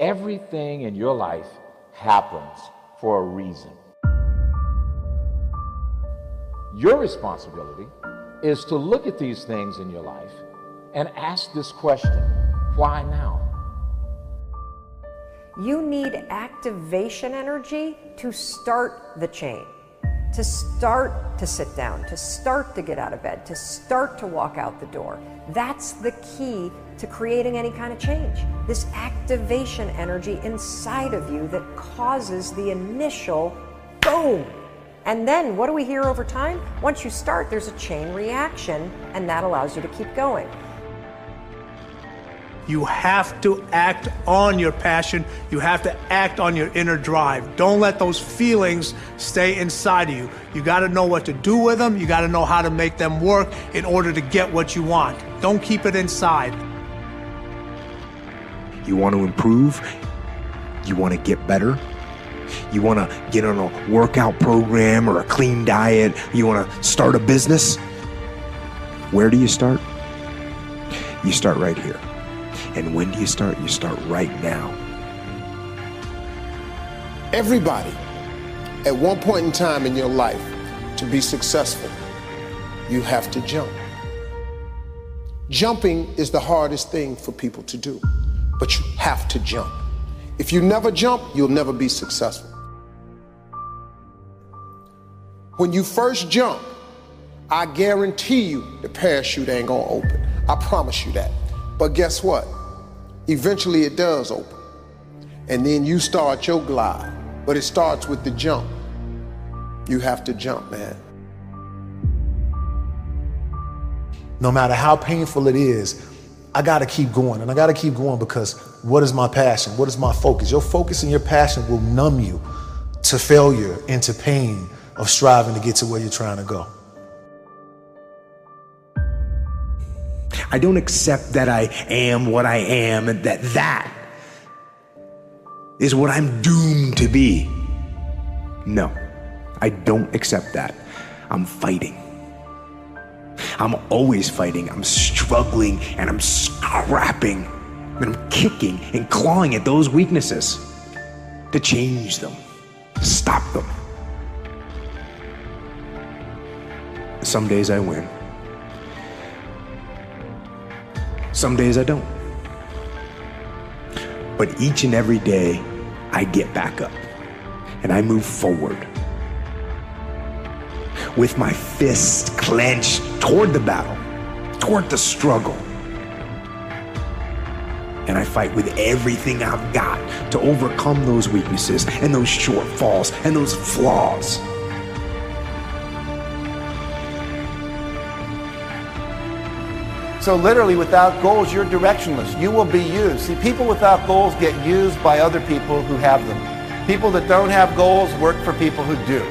[0.00, 1.46] Everything in your life
[1.92, 2.58] happens
[2.98, 3.70] for a reason.
[6.74, 7.86] Your responsibility
[8.42, 10.32] is to look at these things in your life
[10.94, 12.18] and ask this question
[12.76, 13.46] why now?
[15.60, 19.66] You need activation energy to start the chain,
[20.32, 24.26] to start to sit down, to start to get out of bed, to start to
[24.26, 25.18] walk out the door.
[25.48, 28.40] That's the key to creating any kind of change.
[28.66, 33.56] This activation energy inside of you that causes the initial
[34.02, 34.44] boom.
[35.06, 36.60] And then what do we hear over time?
[36.82, 40.48] Once you start, there's a chain reaction, and that allows you to keep going.
[42.70, 45.24] You have to act on your passion.
[45.50, 47.56] You have to act on your inner drive.
[47.56, 50.30] Don't let those feelings stay inside of you.
[50.54, 51.96] You got to know what to do with them.
[51.96, 54.84] You got to know how to make them work in order to get what you
[54.84, 55.18] want.
[55.40, 56.54] Don't keep it inside.
[58.86, 59.82] You want to improve?
[60.86, 61.76] You want to get better?
[62.70, 66.16] You want to get on a workout program or a clean diet?
[66.32, 67.78] You want to start a business?
[69.10, 69.80] Where do you start?
[71.24, 72.00] You start right here.
[72.76, 73.58] And when do you start?
[73.58, 74.70] You start right now.
[77.32, 77.90] Everybody,
[78.86, 80.42] at one point in time in your life,
[80.96, 81.90] to be successful,
[82.88, 83.70] you have to jump.
[85.48, 88.00] Jumping is the hardest thing for people to do,
[88.58, 89.72] but you have to jump.
[90.38, 92.50] If you never jump, you'll never be successful.
[95.56, 96.62] When you first jump,
[97.50, 100.24] I guarantee you the parachute ain't gonna open.
[100.48, 101.30] I promise you that.
[101.78, 102.46] But guess what?
[103.28, 104.58] Eventually it does open.
[105.48, 107.12] And then you start your glide.
[107.46, 108.68] But it starts with the jump.
[109.88, 110.96] You have to jump, man.
[114.40, 116.08] No matter how painful it is,
[116.54, 117.42] I gotta keep going.
[117.42, 119.76] And I gotta keep going because what is my passion?
[119.76, 120.50] What is my focus?
[120.50, 122.40] Your focus and your passion will numb you
[123.02, 126.66] to failure and to pain of striving to get to where you're trying to go.
[130.52, 133.90] I don't accept that I am what I am and that that
[135.78, 137.48] is what I'm doomed to be.
[138.66, 138.92] No,
[139.60, 140.74] I don't accept that.
[141.30, 141.96] I'm fighting.
[143.58, 144.68] I'm always fighting.
[144.70, 147.44] I'm struggling and I'm scrapping
[148.00, 150.58] and I'm kicking and clawing at those weaknesses
[151.52, 152.32] to change them,
[152.96, 153.66] to stop them.
[157.22, 158.08] Some days I win.
[161.32, 162.04] Some days I don't.
[164.36, 165.62] But each and every day,
[166.12, 166.92] I get back up
[167.82, 168.78] and I move forward
[171.16, 173.96] with my fists clenched toward the battle,
[174.58, 175.56] toward the struggle.
[178.08, 179.98] And I fight with everything I've got
[180.32, 184.40] to overcome those weaknesses and those shortfalls and those flaws.
[190.20, 192.38] So literally, without goals, you're directionless.
[192.38, 193.20] You will be used.
[193.20, 196.86] See, people without goals get used by other people who have them.
[196.86, 199.22] People that don't have goals work for people who do.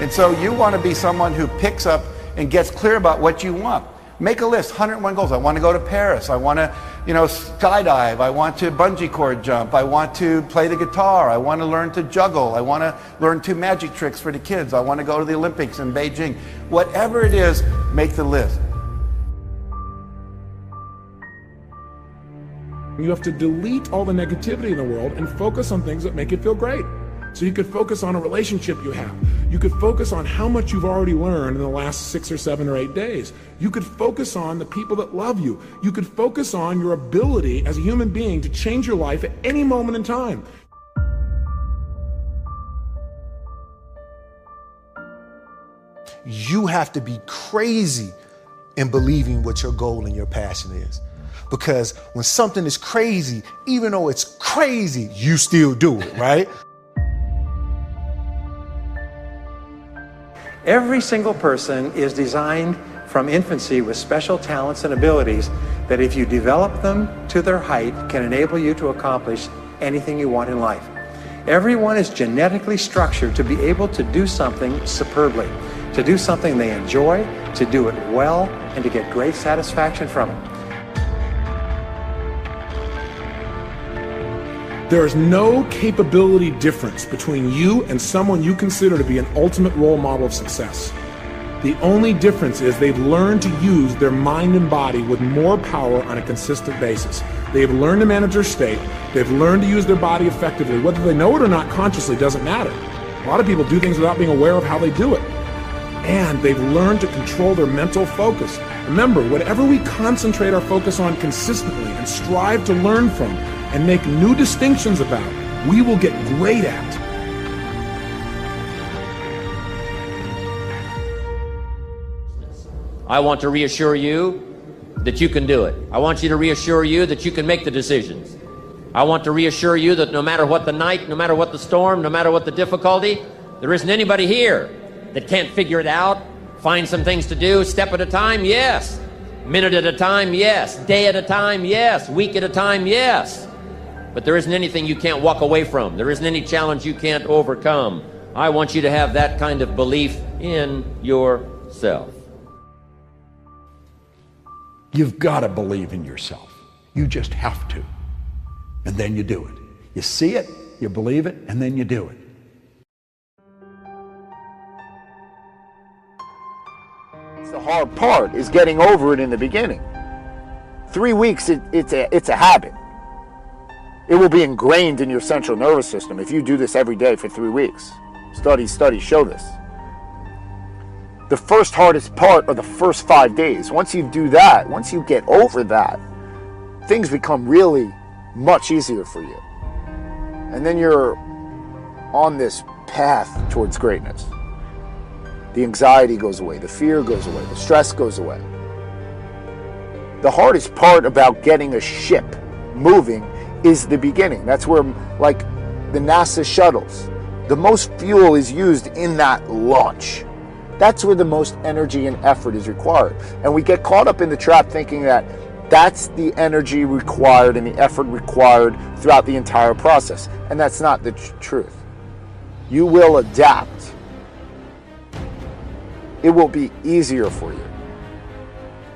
[0.00, 2.04] And so you want to be someone who picks up
[2.36, 3.84] and gets clear about what you want.
[4.20, 5.32] Make a list, 101 goals.
[5.32, 6.30] I want to go to Paris.
[6.30, 6.74] I want to,
[7.08, 8.20] you know, skydive.
[8.20, 9.74] I want to bungee cord jump.
[9.74, 11.28] I want to play the guitar.
[11.28, 12.54] I want to learn to juggle.
[12.54, 14.72] I want to learn two magic tricks for the kids.
[14.72, 16.36] I want to go to the Olympics in Beijing.
[16.68, 18.60] Whatever it is, make the list.
[22.98, 26.14] You have to delete all the negativity in the world and focus on things that
[26.14, 26.84] make you feel great.
[27.34, 29.14] So you could focus on a relationship you have.
[29.50, 32.66] You could focus on how much you've already learned in the last six or seven
[32.66, 33.34] or eight days.
[33.60, 35.60] You could focus on the people that love you.
[35.82, 39.32] You could focus on your ability as a human being to change your life at
[39.44, 40.44] any moment in time.
[46.24, 48.12] You have to be crazy
[48.78, 51.02] in believing what your goal and your passion is.
[51.50, 56.48] Because when something is crazy, even though it's crazy, you still do it, right?
[60.64, 62.76] Every single person is designed
[63.06, 65.48] from infancy with special talents and abilities
[65.86, 69.48] that if you develop them to their height can enable you to accomplish
[69.80, 70.82] anything you want in life.
[71.46, 75.48] Everyone is genetically structured to be able to do something superbly,
[75.94, 77.24] to do something they enjoy,
[77.54, 80.55] to do it well, and to get great satisfaction from it.
[84.88, 89.74] There is no capability difference between you and someone you consider to be an ultimate
[89.74, 90.92] role model of success.
[91.64, 96.04] The only difference is they've learned to use their mind and body with more power
[96.04, 97.20] on a consistent basis.
[97.52, 98.78] They've learned to manage their state.
[99.12, 100.78] They've learned to use their body effectively.
[100.78, 102.70] Whether they know it or not consciously doesn't matter.
[102.70, 105.22] A lot of people do things without being aware of how they do it.
[106.06, 108.60] And they've learned to control their mental focus.
[108.86, 113.36] Remember, whatever we concentrate our focus on consistently and strive to learn from
[113.76, 116.96] and make new distinctions about, we will get great at.
[123.06, 124.42] I want to reassure you
[125.04, 125.74] that you can do it.
[125.92, 128.34] I want you to reassure you that you can make the decisions.
[128.94, 131.58] I want to reassure you that no matter what the night, no matter what the
[131.58, 133.18] storm, no matter what the difficulty,
[133.60, 134.74] there isn't anybody here
[135.12, 136.22] that can't figure it out,
[136.60, 138.98] find some things to do, step at a time, yes.
[139.44, 140.78] Minute at a time, yes.
[140.86, 142.08] Day at a time, yes.
[142.08, 143.45] Week at a time, yes.
[144.16, 145.98] But there isn't anything you can't walk away from.
[145.98, 148.02] There isn't any challenge you can't overcome.
[148.34, 152.14] I want you to have that kind of belief in yourself.
[154.94, 156.50] You've got to believe in yourself.
[156.94, 157.84] You just have to.
[158.86, 159.54] And then you do it.
[159.92, 160.48] You see it,
[160.80, 162.16] you believe it, and then you do it.
[167.50, 169.82] The hard part is getting over it in the beginning.
[170.88, 172.72] Three weeks, it, it's, a, it's a habit.
[174.08, 177.16] It will be ingrained in your central nervous system if you do this every day
[177.16, 177.90] for three weeks.
[178.34, 179.42] Studies, studies show this
[181.28, 183.72] the first hardest part are the first five days.
[183.72, 185.98] Once you do that, once you get over that,
[186.86, 187.92] things become really
[188.36, 189.36] much easier for you.
[190.52, 191.16] And then you're
[192.12, 194.26] on this path towards greatness.
[195.54, 198.38] The anxiety goes away, the fear goes away, the stress goes away.
[200.22, 202.24] The hardest part about getting a ship
[202.76, 203.24] moving
[203.64, 204.44] is the beginning.
[204.44, 204.82] That's where,
[205.18, 205.40] like
[205.92, 207.08] the NASA shuttles,
[207.48, 210.24] the most fuel is used in that launch.
[210.78, 213.16] That's where the most energy and effort is required.
[213.42, 215.24] And we get caught up in the trap thinking that
[215.70, 220.28] that's the energy required and the effort required throughout the entire process.
[220.50, 221.76] And that's not the tr- truth.
[222.68, 223.92] You will adapt,
[226.22, 227.64] it will be easier for you.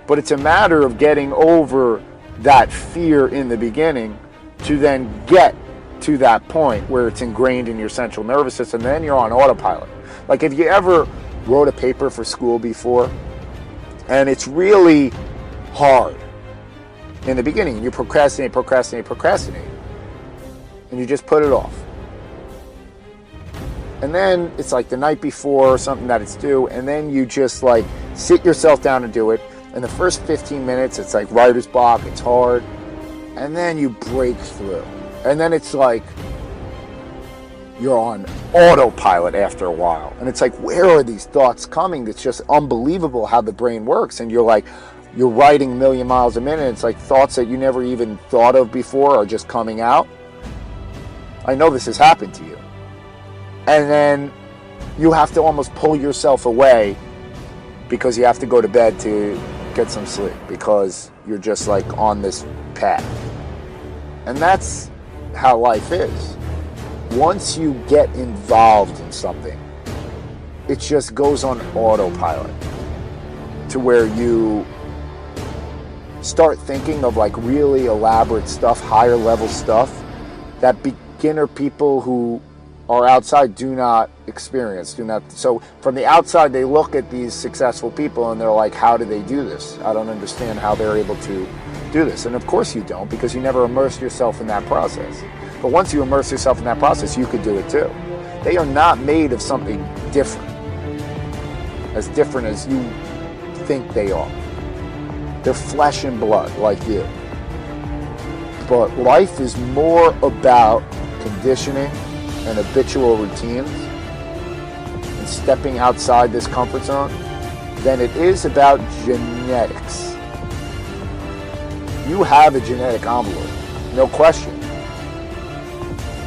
[0.06, 2.02] But it's a matter of getting over
[2.40, 4.18] that fear in the beginning
[4.64, 5.54] to then get
[6.02, 8.80] to that point where it's ingrained in your central nervous system.
[8.80, 9.88] Then you're on autopilot.
[10.28, 11.06] Like if you ever
[11.46, 13.10] wrote a paper for school before,
[14.08, 15.12] and it's really
[15.72, 16.16] hard
[17.26, 17.82] in the beginning.
[17.82, 19.68] You procrastinate, procrastinate, procrastinate,
[20.90, 21.74] and you just put it off.
[24.02, 27.26] And then it's like the night before or something that it's due, and then you
[27.26, 27.84] just like
[28.14, 29.40] sit yourself down and do it.
[29.74, 32.64] In the first 15 minutes, it's like writer's block, it's hard,
[33.40, 34.84] and then you break through.
[35.24, 36.02] And then it's like
[37.80, 40.14] you're on autopilot after a while.
[40.20, 42.06] And it's like, where are these thoughts coming?
[42.06, 44.20] It's just unbelievable how the brain works.
[44.20, 44.66] And you're like,
[45.16, 46.70] you're writing a million miles a minute.
[46.70, 50.06] It's like thoughts that you never even thought of before are just coming out.
[51.46, 52.58] I know this has happened to you.
[53.66, 54.30] And then
[54.98, 56.94] you have to almost pull yourself away
[57.88, 59.40] because you have to go to bed to
[59.74, 62.44] get some sleep because you're just like on this
[62.74, 63.29] path.
[64.26, 64.90] And that's
[65.34, 66.36] how life is
[67.12, 69.58] once you get involved in something,
[70.68, 72.54] it just goes on autopilot
[73.70, 74.64] to where you
[76.22, 80.02] start thinking of like really elaborate stuff, higher level stuff
[80.60, 82.40] that beginner people who
[82.88, 85.22] are outside do not experience, do not.
[85.32, 89.04] So from the outside, they look at these successful people and they're like, how do
[89.04, 89.78] they do this?
[89.78, 91.48] I don't understand how they're able to
[91.92, 92.26] do this.
[92.26, 95.22] And of course you don't because you never immersed yourself in that process.
[95.60, 97.90] But once you immerse yourself in that process, you could do it too.
[98.42, 99.82] They are not made of something
[100.12, 100.48] different,
[101.94, 102.82] as different as you
[103.66, 104.30] think they are.
[105.42, 107.06] They're flesh and blood like you.
[108.68, 110.82] But life is more about
[111.20, 111.90] conditioning
[112.46, 117.10] and habitual routines and stepping outside this comfort zone
[117.82, 120.09] than it is about genetics.
[122.10, 123.50] You have a genetic envelope,
[123.94, 124.60] no question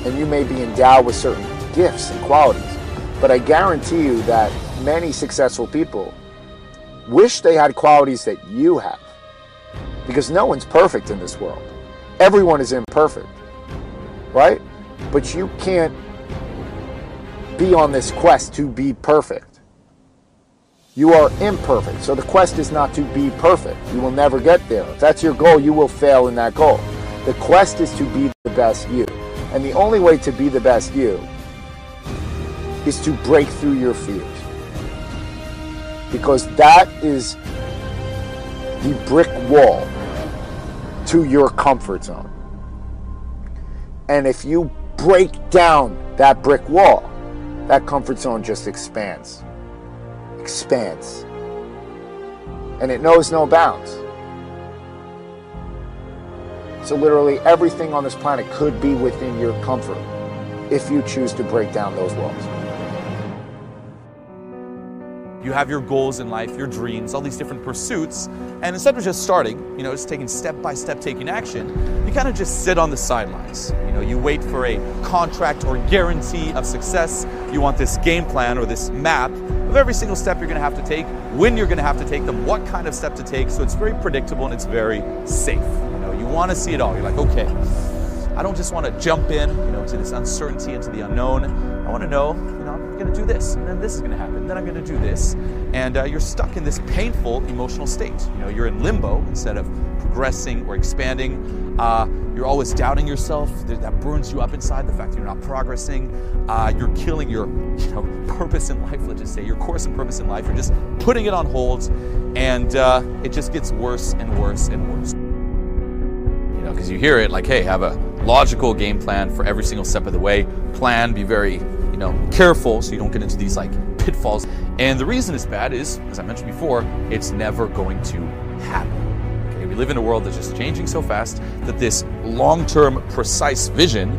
[0.06, 2.78] and you may be endowed with certain gifts and qualities.
[3.22, 4.52] But I guarantee you that
[4.84, 6.14] many successful people
[7.08, 9.00] wish they had qualities that you have.
[10.06, 11.62] Because no one's perfect in this world.
[12.20, 13.28] Everyone is imperfect,
[14.34, 14.62] right?
[15.12, 15.96] But you can't
[17.58, 19.53] be on this quest to be perfect.
[20.96, 22.04] You are imperfect.
[22.04, 23.78] So the quest is not to be perfect.
[23.94, 24.84] You will never get there.
[24.92, 26.80] If that's your goal, you will fail in that goal.
[27.26, 29.06] The quest is to be the best you.
[29.54, 31.20] And the only way to be the best you
[32.86, 34.28] is to break through your fears.
[36.12, 37.36] because that is
[38.84, 39.88] the brick wall
[41.08, 42.30] to your comfort zone.
[44.10, 47.10] And if you break down that brick wall,
[47.68, 49.44] that comfort zone just expands.
[50.44, 51.24] Expands.
[52.82, 53.92] And it knows no bounds.
[56.86, 59.98] So, literally, everything on this planet could be within your comfort
[60.70, 62.44] if you choose to break down those walls.
[65.46, 68.28] You have your goals in life, your dreams, all these different pursuits,
[68.62, 71.70] and instead of just starting, you know, just taking step by step taking action,
[72.06, 73.72] you kind of just sit on the sidelines.
[73.86, 77.26] You know, you wait for a contract or guarantee of success.
[77.54, 79.32] You want this game plan or this map
[79.74, 82.24] of every single step you're to have to take, when you're to have to take
[82.28, 85.58] them, what kind of step to take, so it's very predictable and it's very safe.
[85.58, 86.94] You know, you want to see it all.
[86.94, 87.48] You're like, okay,
[88.36, 91.46] I don't just want to jump in, you know, to this uncertainty, into the unknown.
[91.88, 94.18] I want to know, you know, I'm to do this, and then this is to
[94.18, 95.34] happen, then I'm to do this,
[95.74, 98.14] and uh, you're stuck in this painful emotional state.
[98.36, 99.68] You know, you're in limbo instead of
[100.14, 101.76] progressing or expanding.
[101.80, 103.50] Uh, you're always doubting yourself.
[103.66, 104.88] That burns you up inside.
[104.88, 106.14] The fact that you're not progressing.
[106.48, 108.04] Uh, you're killing your, you know,
[108.38, 109.00] purpose in life.
[109.08, 110.46] Let's just say your course and purpose in life.
[110.46, 111.90] You're just putting it on hold,
[112.36, 117.20] and uh, it just gets worse and worse and worse you know, because you hear
[117.20, 117.94] it like, hey, have a
[118.24, 120.46] logical game plan for every single step of the way.
[120.74, 124.46] Plan, be very, you know, careful so you don't get into these like pitfalls.
[124.78, 128.22] And the reason it's bad is, as I mentioned before, it's never going to
[128.62, 129.03] happen.
[129.74, 134.12] We live in a world that's just changing so fast that this long-term precise vision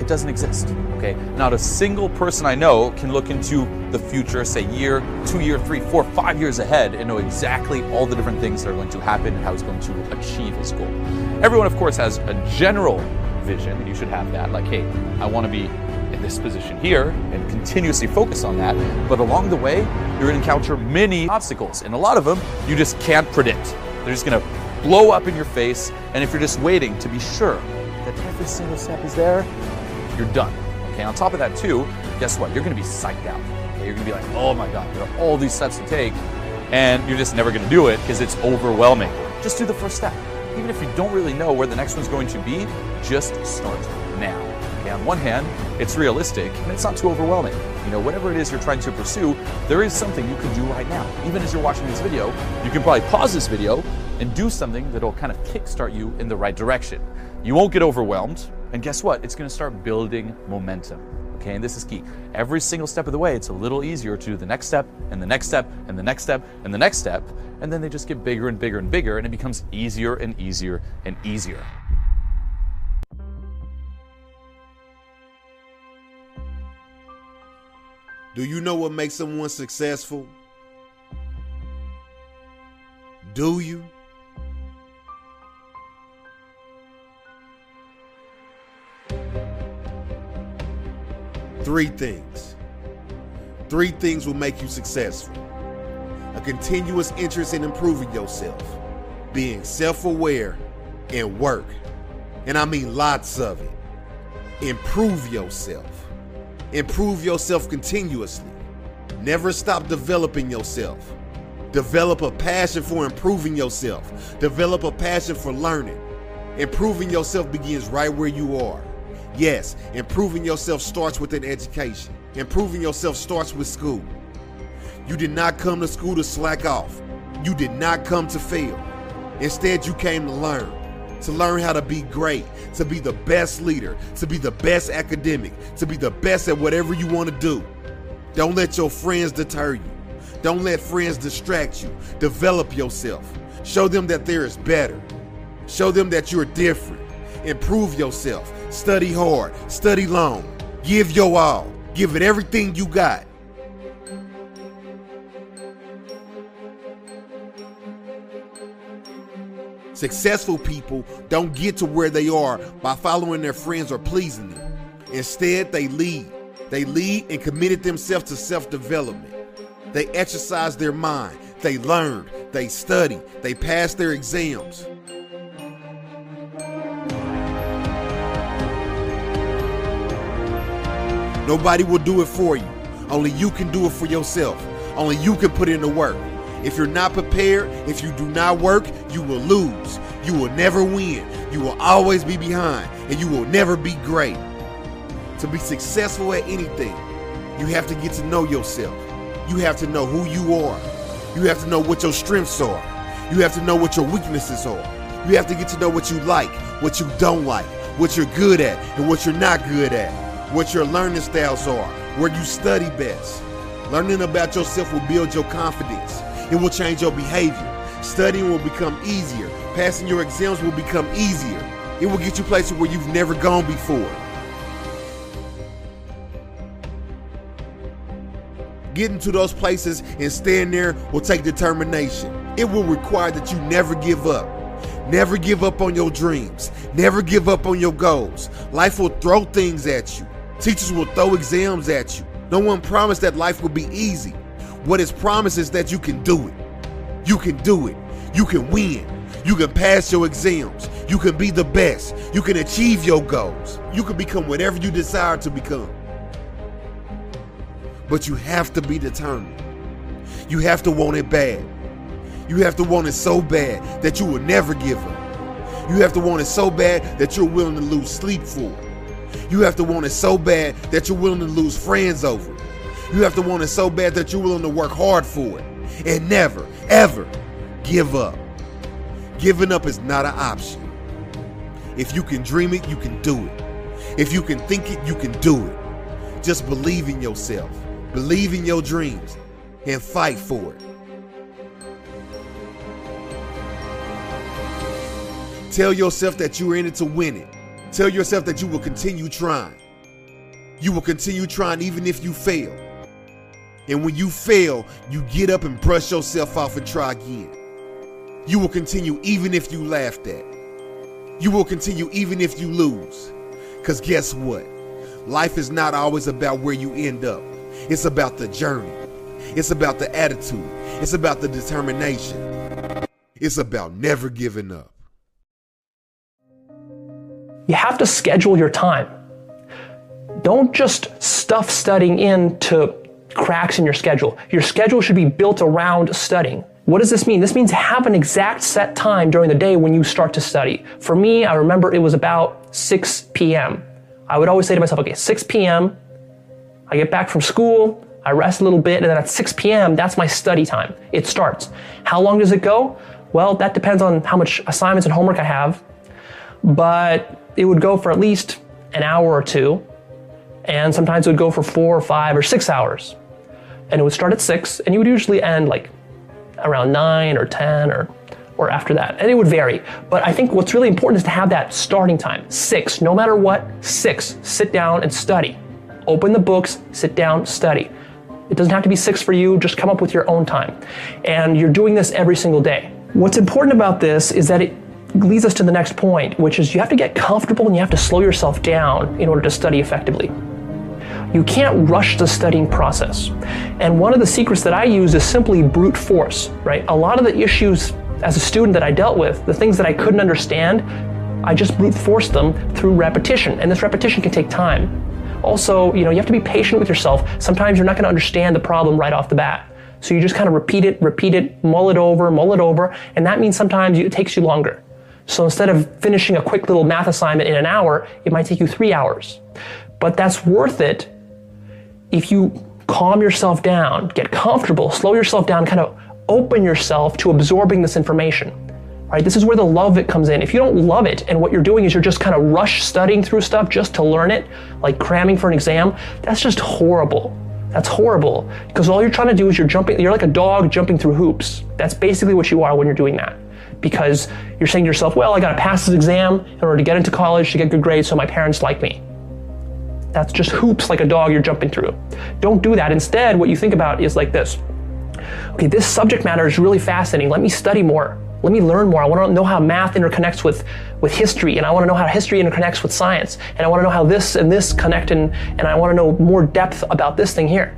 [0.00, 0.68] it doesn't exist.
[0.96, 5.40] Okay, not a single person I know can look into the future, say year, two
[5.40, 8.74] year, three, four, five years ahead, and know exactly all the different things that are
[8.74, 10.88] going to happen and how he's going to achieve his goal.
[11.42, 13.00] Everyone, of course, has a general
[13.42, 14.50] vision, and you should have that.
[14.50, 14.86] Like, hey,
[15.20, 15.66] I want to be
[16.14, 18.74] in this position here, and continuously focus on that.
[19.10, 22.40] But along the way, you're going to encounter many obstacles, and a lot of them
[22.66, 23.76] you just can't predict.
[24.04, 24.46] They're just going to
[24.82, 27.56] blow up in your face, and if you're just waiting to be sure
[28.04, 29.44] that every single step is there,
[30.18, 30.52] you're done.
[30.92, 31.86] Okay, on top of that, too,
[32.20, 32.54] guess what?
[32.54, 33.40] You're gonna be psyched out.
[33.74, 36.12] Okay, you're gonna be like, oh my God, there are all these steps to take,
[36.70, 39.10] and you're just never gonna do it because it's overwhelming.
[39.42, 40.12] Just do the first step.
[40.52, 42.66] Even if you don't really know where the next one's going to be,
[43.02, 43.80] just start
[44.20, 44.53] now.
[44.84, 45.46] Okay, on one hand,
[45.80, 47.54] it's realistic and it's not too overwhelming.
[47.86, 49.34] You know, whatever it is you're trying to pursue,
[49.66, 51.10] there is something you can do right now.
[51.26, 52.26] Even as you're watching this video,
[52.62, 53.82] you can probably pause this video
[54.20, 57.00] and do something that'll kind of kickstart you in the right direction.
[57.42, 59.24] You won't get overwhelmed, and guess what?
[59.24, 61.00] It's going to start building momentum.
[61.36, 62.02] Okay, and this is key.
[62.34, 64.86] Every single step of the way, it's a little easier to do the next step,
[65.10, 67.22] and the next step, and the next step, and the next step,
[67.62, 70.38] and then they just get bigger and bigger and bigger, and it becomes easier and
[70.38, 71.64] easier and easier.
[78.34, 80.26] Do you know what makes someone successful?
[83.32, 83.84] Do you?
[91.62, 92.56] Three things.
[93.68, 95.34] Three things will make you successful
[96.34, 98.62] a continuous interest in improving yourself,
[99.32, 100.58] being self aware,
[101.10, 101.66] and work.
[102.46, 103.70] And I mean lots of it.
[104.60, 105.93] Improve yourself.
[106.72, 108.50] Improve yourself continuously.
[109.20, 111.14] Never stop developing yourself.
[111.72, 114.38] Develop a passion for improving yourself.
[114.38, 116.00] Develop a passion for learning.
[116.58, 118.82] Improving yourself begins right where you are.
[119.36, 122.14] Yes, improving yourself starts with an education.
[122.34, 124.04] Improving yourself starts with school.
[125.08, 127.00] You did not come to school to slack off.
[127.44, 128.80] You did not come to fail.
[129.40, 130.83] Instead, you came to learn.
[131.24, 134.90] To learn how to be great, to be the best leader, to be the best
[134.90, 137.64] academic, to be the best at whatever you want to do.
[138.34, 139.90] Don't let your friends deter you.
[140.42, 141.96] Don't let friends distract you.
[142.18, 143.26] Develop yourself.
[143.62, 145.00] Show them that there is better.
[145.66, 147.00] Show them that you're different.
[147.44, 148.52] Improve yourself.
[148.70, 149.54] Study hard.
[149.70, 150.44] Study long.
[150.82, 151.72] Give your all.
[151.94, 153.24] Give it everything you got.
[160.04, 164.76] Successful people don't get to where they are by following their friends or pleasing them.
[165.14, 166.30] Instead, they lead.
[166.68, 169.34] They lead and committed themselves to self development.
[169.94, 171.38] They exercise their mind.
[171.62, 172.30] They learn.
[172.52, 173.18] They study.
[173.40, 174.86] They pass their exams.
[181.48, 182.68] Nobody will do it for you.
[183.08, 184.62] Only you can do it for yourself.
[184.96, 186.18] Only you can put in the work.
[186.64, 189.98] If you're not prepared, if you do not work, you will lose.
[190.24, 191.26] You will never win.
[191.52, 194.38] You will always be behind, and you will never be great.
[195.40, 196.96] To be successful at anything,
[197.58, 198.94] you have to get to know yourself.
[199.48, 200.80] You have to know who you are.
[201.36, 202.82] You have to know what your strengths are.
[203.30, 204.82] You have to know what your weaknesses are.
[205.28, 206.50] You have to get to know what you like,
[206.82, 207.66] what you don't like,
[207.98, 210.10] what you're good at, and what you're not good at,
[210.54, 211.86] what your learning styles are,
[212.18, 213.42] where you study best.
[213.90, 216.23] Learning about yourself will build your confidence.
[216.50, 217.70] It will change your behavior.
[218.02, 219.48] Studying will become easier.
[219.74, 221.58] Passing your exams will become easier.
[222.00, 224.10] It will get you places where you've never gone before.
[228.94, 232.32] Getting to those places and staying there will take determination.
[232.56, 234.46] It will require that you never give up.
[235.08, 236.70] Never give up on your dreams.
[236.94, 238.50] Never give up on your goals.
[238.72, 240.26] Life will throw things at you.
[240.60, 242.26] Teachers will throw exams at you.
[242.50, 244.34] No one promised that life would be easy.
[244.84, 246.54] What is promised is that you can do it.
[247.26, 247.96] You can do it.
[248.34, 249.06] You can win.
[249.44, 250.90] You can pass your exams.
[251.08, 252.14] You can be the best.
[252.34, 253.78] You can achieve your goals.
[253.94, 255.90] You can become whatever you desire to become.
[258.08, 259.62] But you have to be determined.
[260.50, 261.64] You have to want it bad.
[262.48, 265.88] You have to want it so bad that you will never give up.
[265.88, 268.74] You have to want it so bad that you're willing to lose sleep for.
[269.50, 272.53] You have to want it so bad that you're willing to lose friends over.
[273.12, 275.64] You have to want it so bad that you're willing to work hard for it.
[276.06, 277.28] And never, ever
[277.82, 278.36] give up.
[279.38, 280.80] Giving up is not an option.
[281.96, 283.64] If you can dream it, you can do it.
[284.18, 286.42] If you can think it, you can do it.
[286.42, 287.70] Just believe in yourself,
[288.12, 289.36] believe in your dreams,
[289.86, 290.82] and fight for it.
[295.70, 297.48] Tell yourself that you're in it to win it.
[297.92, 299.74] Tell yourself that you will continue trying.
[300.80, 302.72] You will continue trying even if you fail.
[303.88, 307.50] And when you fail, you get up and brush yourself off and try again.
[308.46, 310.44] You will continue even if you laughed at.
[311.40, 313.32] You will continue even if you lose.
[313.78, 314.64] Because guess what?
[315.26, 317.42] Life is not always about where you end up,
[317.90, 318.92] it's about the journey,
[319.56, 320.64] it's about the attitude,
[321.00, 324.92] it's about the determination, it's about never giving up.
[327.66, 329.08] You have to schedule your time.
[330.42, 332.94] Don't just stuff studying into
[333.34, 334.38] cracks in your schedule.
[334.50, 336.64] Your schedule should be built around studying.
[336.86, 337.40] What does this mean?
[337.40, 340.84] This means have an exact set time during the day when you start to study.
[341.00, 343.82] For me, I remember it was about 6 p.m.
[344.28, 345.96] I would always say to myself, okay, 6 p.m.,
[346.88, 349.96] I get back from school, I rest a little bit, and then at 6 p.m.,
[349.96, 350.94] that's my study time.
[351.12, 351.70] It starts.
[352.04, 352.98] How long does it go?
[353.32, 355.82] Well, that depends on how much assignments and homework I have,
[356.62, 358.60] but it would go for at least
[358.92, 359.84] an hour or two,
[360.66, 363.16] and sometimes it would go for four or five or six hours.
[363.90, 365.90] And it would start at 6, and you would usually end like
[366.58, 368.08] around 9 or 10 or
[368.56, 369.16] or after that.
[369.18, 369.82] And it would vary.
[370.10, 372.48] But I think what's really important is to have that starting time.
[372.50, 375.58] Six, no matter what, six, sit down and study.
[376.06, 377.90] Open the books, sit down, study.
[378.50, 380.78] It doesn't have to be six for you, just come up with your own time.
[381.24, 382.92] And you're doing this every single day.
[383.14, 384.74] What's important about this is that it
[385.14, 387.80] leads us to the next point, which is you have to get comfortable and you
[387.80, 390.30] have to slow yourself down in order to study effectively.
[391.34, 393.30] You can't rush the studying process.
[393.80, 396.84] And one of the secrets that I use is simply brute force, right?
[396.86, 397.92] A lot of the issues
[398.22, 400.82] as a student that I dealt with, the things that I couldn't understand,
[401.44, 403.58] I just brute forced them through repetition.
[403.58, 405.02] And this repetition can take time.
[405.42, 407.28] Also, you know, you have to be patient with yourself.
[407.42, 409.68] Sometimes you're not going to understand the problem right off the bat.
[410.00, 412.94] So you just kind of repeat it, repeat it, mull it over, mull it over,
[413.16, 414.84] and that means sometimes it takes you longer.
[415.26, 418.60] So instead of finishing a quick little math assignment in an hour, it might take
[418.60, 419.40] you three hours.
[419.98, 421.08] But that's worth it
[422.14, 422.52] if you
[422.86, 425.98] calm yourself down, get comfortable, slow yourself down, kind of
[426.28, 428.52] open yourself to absorbing this information.
[429.08, 429.22] Right?
[429.22, 430.40] This is where the love it comes in.
[430.40, 432.82] If you don't love it and what you're doing is you're just kind of rush
[432.82, 434.46] studying through stuff just to learn it,
[434.80, 437.36] like cramming for an exam, that's just horrible.
[437.70, 440.70] That's horrible because all you're trying to do is you're jumping, you're like a dog
[440.70, 441.64] jumping through hoops.
[441.76, 443.36] That's basically what you are when you're doing that.
[443.80, 444.28] Because
[444.60, 446.96] you're saying to yourself, well, I got to pass this exam in order to get
[446.96, 449.02] into college, to get good grades so my parents like me.
[450.14, 451.92] That's just hoops like a dog you're jumping through.
[452.40, 452.92] Don't do that.
[452.92, 454.58] Instead, what you think about is like this
[455.54, 457.30] okay, this subject matter is really fascinating.
[457.30, 458.18] Let me study more.
[458.42, 459.02] Let me learn more.
[459.02, 460.64] I want to know how math interconnects with,
[461.00, 463.80] with history, and I want to know how history interconnects with science, and I want
[463.80, 466.84] to know how this and this connect, and, and I want to know more depth
[466.90, 467.74] about this thing here.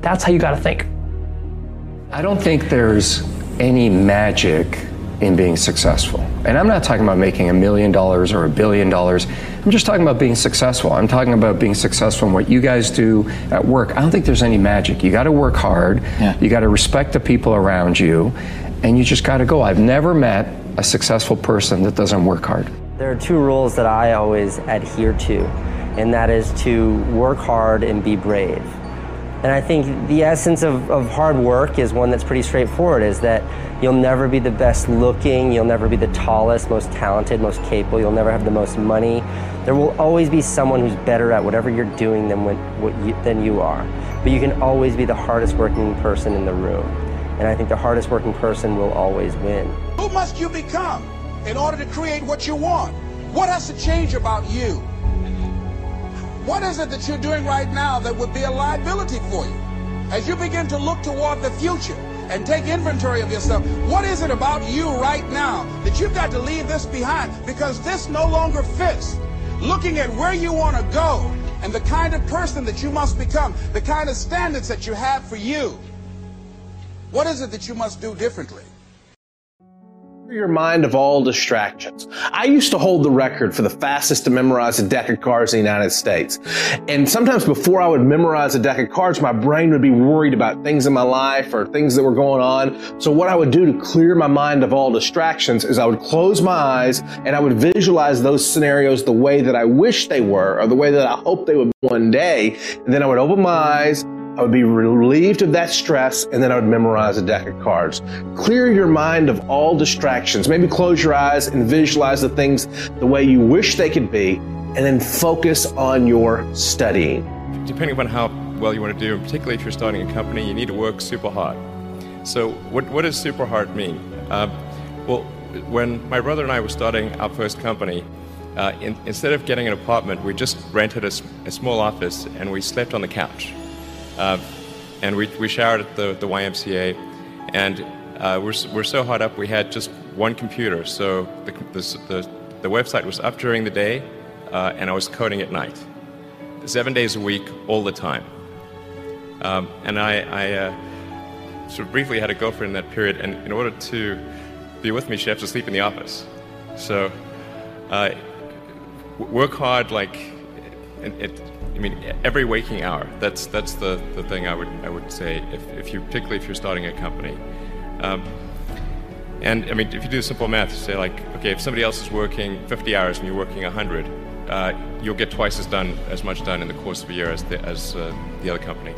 [0.00, 0.86] That's how you got to think.
[2.12, 3.22] I don't think there's
[3.58, 4.86] any magic
[5.20, 6.20] in being successful.
[6.44, 9.26] And I'm not talking about making a million dollars or a billion dollars.
[9.64, 10.92] I'm just talking about being successful.
[10.92, 13.96] I'm talking about being successful in what you guys do at work.
[13.96, 15.02] I don't think there's any magic.
[15.02, 16.02] You got to work hard.
[16.02, 16.38] Yeah.
[16.38, 18.32] You got to respect the people around you,
[18.82, 19.62] and you just got to go.
[19.62, 22.70] I've never met a successful person that doesn't work hard.
[22.98, 25.44] There are two rules that I always adhere to,
[25.98, 28.62] and that is to work hard and be brave.
[29.42, 33.20] And I think the essence of, of hard work is one that's pretty straightforward is
[33.20, 33.44] that
[33.80, 38.00] you'll never be the best looking, you'll never be the tallest, most talented, most capable,
[38.00, 39.20] you'll never have the most money.
[39.64, 43.12] There will always be someone who's better at whatever you're doing than, what, what you,
[43.22, 43.84] than you are.
[44.24, 46.86] But you can always be the hardest working person in the room.
[47.38, 49.70] And I think the hardest working person will always win.
[49.98, 51.04] Who must you become
[51.46, 52.92] in order to create what you want?
[53.32, 54.82] What has to change about you?
[56.48, 59.60] What is it that you're doing right now that would be a liability for you?
[60.10, 61.92] As you begin to look toward the future
[62.30, 66.30] and take inventory of yourself, what is it about you right now that you've got
[66.30, 69.18] to leave this behind because this no longer fits?
[69.60, 71.30] Looking at where you want to go
[71.60, 74.94] and the kind of person that you must become, the kind of standards that you
[74.94, 75.78] have for you.
[77.10, 78.64] What is it that you must do differently?
[80.30, 82.06] Your mind of all distractions.
[82.32, 85.54] I used to hold the record for the fastest to memorize a deck of cards
[85.54, 86.38] in the United States.
[86.86, 90.34] And sometimes before I would memorize a deck of cards, my brain would be worried
[90.34, 93.00] about things in my life or things that were going on.
[93.00, 96.00] So what I would do to clear my mind of all distractions is I would
[96.00, 100.20] close my eyes and I would visualize those scenarios the way that I wish they
[100.20, 102.58] were or the way that I hope they would be one day.
[102.84, 104.04] And then I would open my eyes
[104.38, 107.60] I would be relieved of that stress, and then I would memorize a deck of
[107.60, 108.00] cards.
[108.36, 110.48] Clear your mind of all distractions.
[110.48, 112.68] Maybe close your eyes and visualize the things
[113.00, 117.24] the way you wish they could be, and then focus on your studying.
[117.66, 118.28] Depending upon how
[118.60, 121.00] well you want to do, particularly if you're starting a company, you need to work
[121.00, 121.58] super hard.
[122.24, 123.98] So, what, what does super hard mean?
[124.30, 124.46] Uh,
[125.08, 125.24] well,
[125.68, 128.04] when my brother and I were starting our first company,
[128.56, 131.10] uh, in, instead of getting an apartment, we just rented a,
[131.44, 133.52] a small office and we slept on the couch.
[134.18, 134.38] Uh,
[135.00, 136.94] and we, we showered at the, the YMCA,
[137.54, 137.80] and
[138.18, 140.84] uh, we're, we're so hot up we had just one computer.
[140.84, 142.30] So the, the, the,
[142.62, 144.02] the website was up during the day,
[144.52, 145.80] uh, and I was coding at night,
[146.66, 148.24] seven days a week, all the time.
[149.42, 153.34] Um, and I, I uh, sort of briefly had a girlfriend in that period, and
[153.46, 154.18] in order to
[154.82, 156.26] be with me, she had to sleep in the office.
[156.76, 157.12] So
[157.90, 158.10] uh,
[159.18, 160.16] work hard, like
[161.02, 161.42] it, it
[161.74, 163.08] I mean, every waking hour.
[163.20, 166.46] That's that's the, the thing I would I would say if, if you particularly if
[166.46, 167.36] you're starting a company.
[168.00, 168.22] Um,
[169.40, 172.10] and I mean, if you do simple math, say like, okay, if somebody else is
[172.10, 174.06] working 50 hours and you're working 100,
[174.48, 177.30] uh, you'll get twice as done as much done in the course of a year
[177.30, 178.94] as the, as uh, the other company.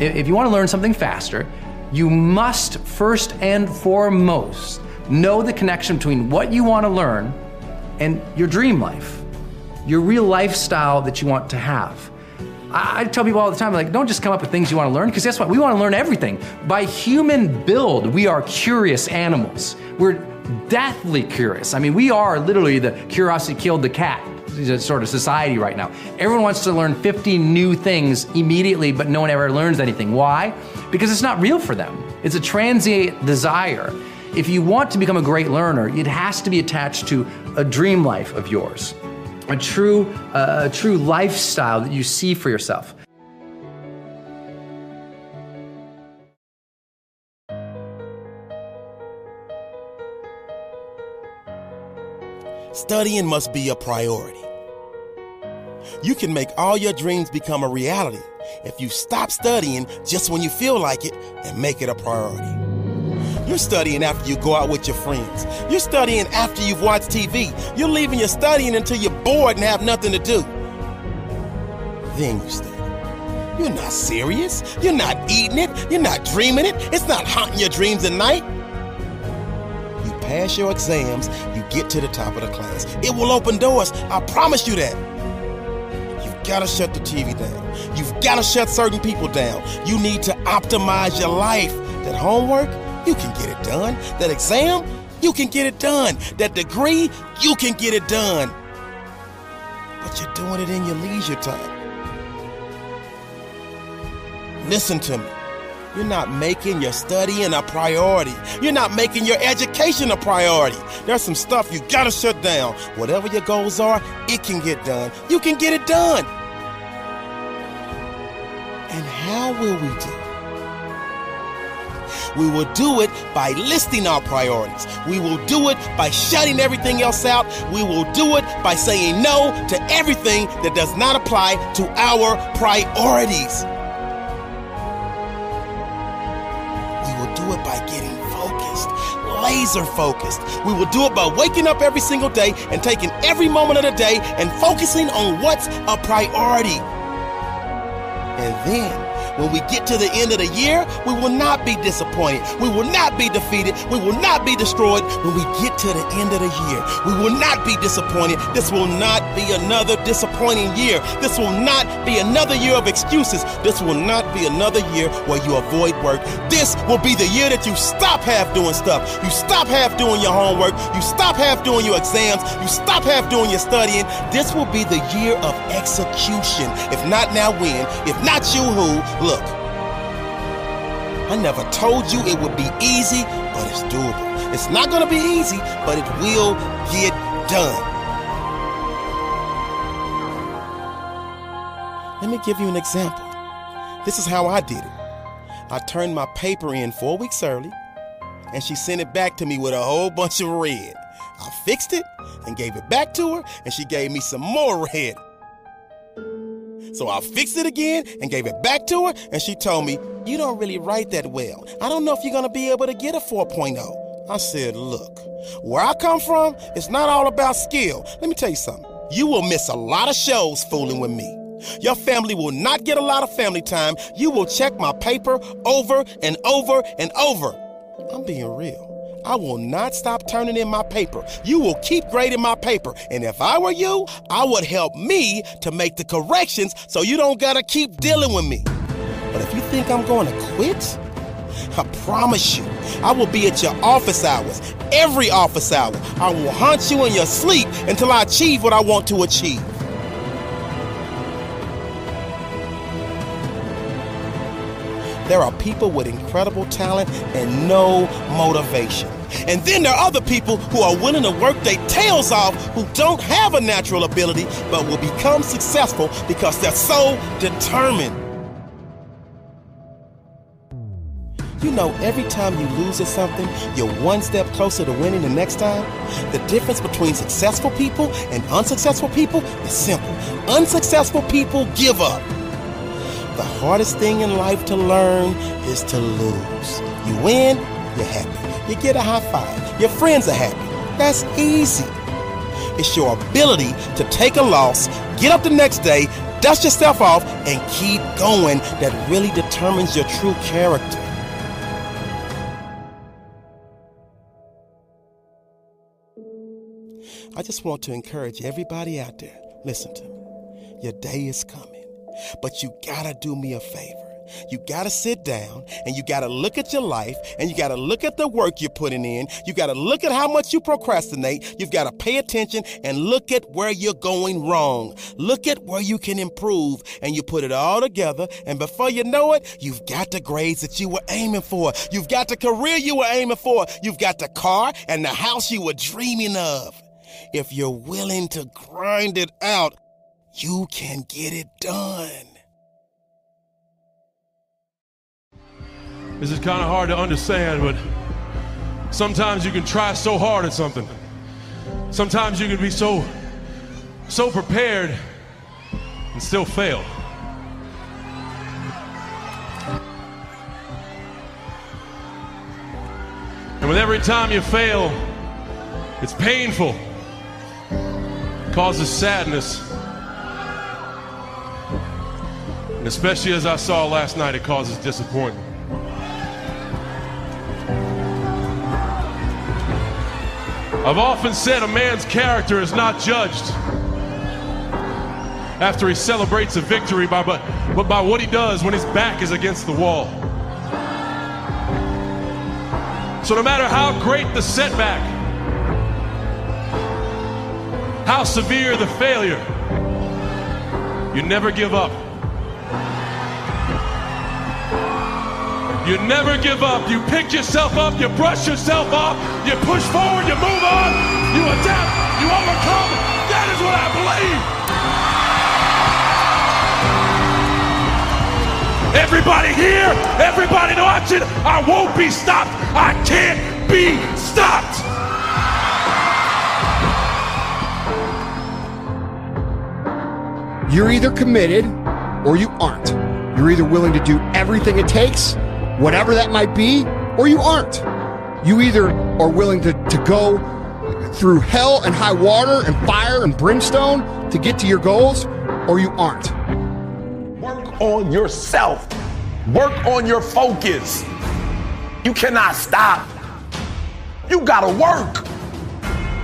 [0.00, 1.46] If you want to learn something faster,
[1.92, 7.32] you must first and foremost know the connection between what you want to learn
[8.00, 9.22] and your dream life
[9.86, 12.10] your real lifestyle that you want to have.
[12.72, 14.88] I, tell people all the time, like, don't just come up with things you want
[14.88, 15.48] to learn, because guess what?
[15.48, 16.38] We want to learn everything.
[16.66, 19.76] By human build, we are curious animals.
[19.98, 20.14] We're
[20.68, 21.74] deathly curious.
[21.74, 24.20] I mean, we are literally the curiosity killed the cat
[24.78, 25.92] sort of society right now.
[26.18, 30.12] Everyone wants to learn 50 new things immediately, but no one ever learns anything.
[30.12, 30.54] Why?
[30.90, 32.02] Because it's not real for them.
[32.22, 33.92] It's a transient desire.
[34.34, 37.64] If you want to become a great learner, it has to be attached to a
[37.64, 38.94] dream life of yours
[39.48, 42.94] a true, uh, a true lifestyle that you see for yourself.
[52.72, 54.38] Studying must be a priority.
[56.02, 58.20] You can make all your dreams become a reality
[58.64, 62.65] if you stop studying just when you feel like it and make it a priority.
[63.46, 65.46] You're studying after you go out with your friends.
[65.70, 67.52] You're studying after you've watched TV.
[67.78, 70.42] You're leaving your studying until you're bored and have nothing to do.
[72.16, 72.76] Then you study.
[73.58, 74.76] You're not serious.
[74.82, 75.70] You're not eating it.
[75.90, 76.74] You're not dreaming it.
[76.92, 78.44] It's not haunting your dreams at night.
[80.04, 82.84] You pass your exams, you get to the top of the class.
[83.02, 83.92] It will open doors.
[84.10, 84.94] I promise you that.
[86.24, 87.96] You've got to shut the TV down.
[87.96, 89.62] You've got to shut certain people down.
[89.86, 91.74] You need to optimize your life.
[92.04, 92.68] That homework,
[93.06, 93.94] you can get it done.
[94.18, 94.84] That exam,
[95.22, 96.16] you can get it done.
[96.38, 98.52] That degree, you can get it done.
[100.02, 101.76] But you're doing it in your leisure time.
[104.68, 105.26] Listen to me.
[105.94, 108.34] You're not making your studying a priority.
[108.60, 110.76] You're not making your education a priority.
[111.06, 112.74] There's some stuff you gotta shut down.
[112.96, 115.10] Whatever your goals are, it can get done.
[115.30, 116.26] You can get it done.
[118.90, 120.15] And how will we do it?
[122.36, 124.86] We will do it by listing our priorities.
[125.08, 127.46] We will do it by shutting everything else out.
[127.72, 132.36] We will do it by saying no to everything that does not apply to our
[132.56, 133.64] priorities.
[137.06, 138.90] We will do it by getting focused,
[139.42, 140.40] laser focused.
[140.66, 143.84] We will do it by waking up every single day and taking every moment of
[143.84, 146.80] the day and focusing on what's a priority.
[148.38, 149.05] And then
[149.36, 152.40] When we get to the end of the year, we will not be disappointed.
[152.60, 153.74] We will not be defeated.
[153.92, 155.04] We will not be destroyed.
[155.24, 158.40] When we get to the end of the year, we will not be disappointed.
[158.54, 161.00] This will not be another disappointing year.
[161.20, 163.44] This will not be another year of excuses.
[163.60, 166.24] This will not be another year where you avoid work.
[166.48, 169.04] This will be the year that you stop half doing stuff.
[169.22, 170.72] You stop half doing your homework.
[170.94, 172.40] You stop half doing your exams.
[172.62, 174.08] You stop half doing your studying.
[174.32, 176.72] This will be the year of execution.
[176.88, 177.84] If not now, when?
[178.08, 179.25] If not you, who?
[179.26, 179.42] Look,
[181.32, 184.54] I never told you it would be easy, but it's doable.
[184.54, 186.54] It's not going to be easy, but it will
[186.92, 187.10] get
[187.50, 187.82] done.
[192.22, 193.24] Let me give you an example.
[194.04, 194.92] This is how I did it.
[195.70, 197.72] I turned my paper in four weeks early,
[198.54, 200.94] and she sent it back to me with a whole bunch of red.
[201.40, 202.04] I fixed it
[202.46, 205.16] and gave it back to her, and she gave me some more red.
[206.96, 209.98] So I fixed it again and gave it back to her, and she told me,
[210.24, 211.66] You don't really write that well.
[211.82, 214.30] I don't know if you're gonna be able to get a 4.0.
[214.30, 215.20] I said, Look,
[215.62, 218.06] where I come from, it's not all about skill.
[218.20, 218.90] Let me tell you something.
[219.10, 221.32] You will miss a lot of shows fooling with me.
[221.80, 223.96] Your family will not get a lot of family time.
[224.16, 227.54] You will check my paper over and over and over.
[228.10, 228.95] I'm being real.
[229.26, 231.26] I will not stop turning in my paper.
[231.42, 232.94] You will keep grading my paper.
[233.10, 237.16] And if I were you, I would help me to make the corrections so you
[237.16, 238.62] don't gotta keep dealing with me.
[239.32, 240.98] But if you think I'm going to quit,
[241.76, 242.64] I promise you,
[243.02, 245.92] I will be at your office hours, every office hour.
[246.20, 249.60] I will haunt you in your sleep until I achieve what I want to achieve.
[255.26, 259.15] There are people with incredible talent and no motivation.
[259.46, 262.84] And then there are other people who are willing to work their tails off who
[262.94, 268.26] don't have a natural ability but will become successful because they're so determined.
[271.62, 275.28] You know, every time you lose at something, you're one step closer to winning the
[275.28, 275.84] next time.
[276.30, 280.10] The difference between successful people and unsuccessful people is simple.
[280.48, 282.22] Unsuccessful people give up.
[283.36, 285.34] The hardest thing in life to learn
[285.64, 286.80] is to lose.
[287.06, 287.56] You win,
[287.96, 288.45] you're happy.
[288.68, 289.80] You get a high five.
[289.80, 290.56] Your friends are happy.
[290.98, 291.84] That's easy.
[292.78, 294.88] It's your ability to take a loss,
[295.20, 296.06] get up the next day,
[296.40, 301.02] dust yourself off, and keep going that really determines your true character.
[307.36, 310.78] I just want to encourage everybody out there listen to me.
[310.82, 311.84] Your day is coming,
[312.40, 314.15] but you gotta do me a favor.
[314.50, 318.04] You gotta sit down and you gotta look at your life and you gotta look
[318.04, 319.28] at the work you're putting in.
[319.46, 321.56] You gotta look at how much you procrastinate.
[321.58, 324.96] You've gotta pay attention and look at where you're going wrong.
[325.16, 328.26] Look at where you can improve and you put it all together.
[328.46, 331.72] And before you know it, you've got the grades that you were aiming for.
[331.92, 333.66] You've got the career you were aiming for.
[333.82, 336.80] You've got the car and the house you were dreaming of.
[337.32, 339.74] If you're willing to grind it out,
[340.34, 342.35] you can get it done.
[346.18, 347.76] This is kind of hard to understand, but
[348.90, 350.88] sometimes you can try so hard at something.
[351.90, 353.04] Sometimes you can be so
[354.08, 354.96] so prepared
[356.12, 356.82] and still fail.
[363.60, 364.90] And with every time you fail,
[366.00, 366.74] it's painful.
[367.70, 369.60] It causes sadness.
[372.78, 375.45] And especially as I saw last night, it causes disappointment.
[380.86, 383.42] I've often said a man's character is not judged
[385.60, 387.42] after he celebrates a victory, by, but,
[387.74, 390.06] but by what he does when his back is against the wall.
[393.24, 395.02] So, no matter how great the setback,
[398.06, 399.44] how severe the failure,
[401.16, 401.90] you never give up.
[405.86, 406.90] You never give up.
[406.90, 410.90] You pick yourself up, you brush yourself off, you push forward, you move on,
[411.30, 412.90] you adapt, you overcome.
[413.30, 414.56] That is what I believe.
[418.96, 422.50] Everybody here, everybody watching, I won't be stopped.
[422.74, 423.38] I can't
[423.70, 424.82] be stopped.
[430.74, 431.64] You're either committed
[432.26, 432.88] or you aren't.
[433.38, 435.36] You're either willing to do everything it takes,
[435.78, 436.84] whatever that might be,
[437.18, 437.76] or you aren't.
[438.46, 440.38] You either are willing to, to go
[441.12, 445.26] through hell and high water and fire and brimstone to get to your goals,
[445.68, 446.30] or you aren't.
[447.40, 448.86] Work on yourself.
[449.48, 451.04] Work on your focus.
[452.04, 453.06] You cannot stop.
[454.30, 455.24] You gotta work.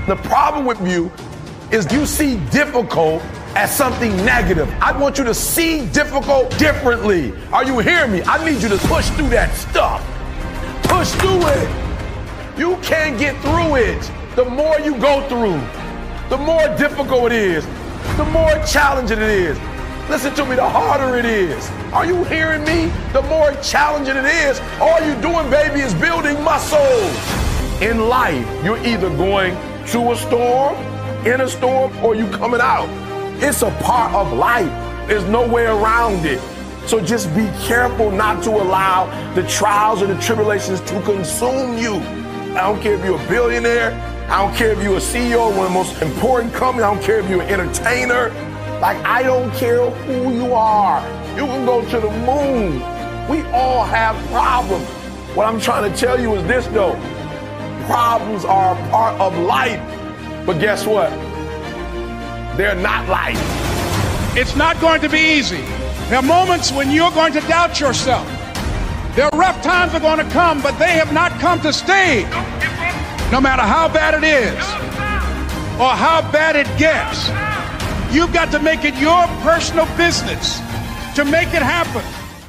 [0.07, 1.11] The problem with you
[1.71, 3.23] is you see difficult
[3.55, 4.69] as something negative.
[4.81, 7.33] I want you to see difficult differently.
[7.53, 8.23] Are you hearing me?
[8.23, 10.03] I need you to push through that stuff.
[10.85, 12.59] Push through it.
[12.59, 14.11] You can't get through it.
[14.37, 15.61] The more you go through,
[16.29, 17.67] the more difficult it is,
[18.17, 19.59] the more challenging it is.
[20.09, 21.71] Listen to me, the harder it is.
[21.93, 22.93] Are you hearing me?
[23.13, 24.61] The more challenging it is.
[24.81, 27.13] All you're doing, baby, is building muscles.
[27.83, 29.55] In life, you're either going
[29.89, 30.75] to a storm,
[31.27, 32.89] in a storm, or you coming out.
[33.45, 34.71] It's a part of life.
[35.09, 36.41] There's no way around it.
[36.87, 41.97] So just be careful not to allow the trials or the tribulations to consume you.
[42.55, 43.91] I don't care if you're a billionaire.
[44.31, 46.85] I don't care if you're a CEO of one of the most important companies.
[46.85, 48.29] I don't care if you're an entertainer.
[48.81, 51.01] Like, I don't care who you are.
[51.37, 52.75] You can go to the moon.
[53.29, 54.87] We all have problems.
[55.35, 56.95] What I'm trying to tell you is this, though.
[57.87, 59.81] Problems are a part of life.
[60.47, 61.11] But guess what?
[62.57, 63.39] They're not life.
[64.37, 65.63] It's not going to be easy.
[66.09, 68.27] There are moments when you're going to doubt yourself.
[69.17, 72.25] There are rough times are going to come, but they have not come to stay.
[73.31, 74.63] No matter how bad it is
[75.81, 77.29] or how bad it gets,
[78.15, 80.59] you've got to make it your personal business
[81.15, 82.22] to make it happen.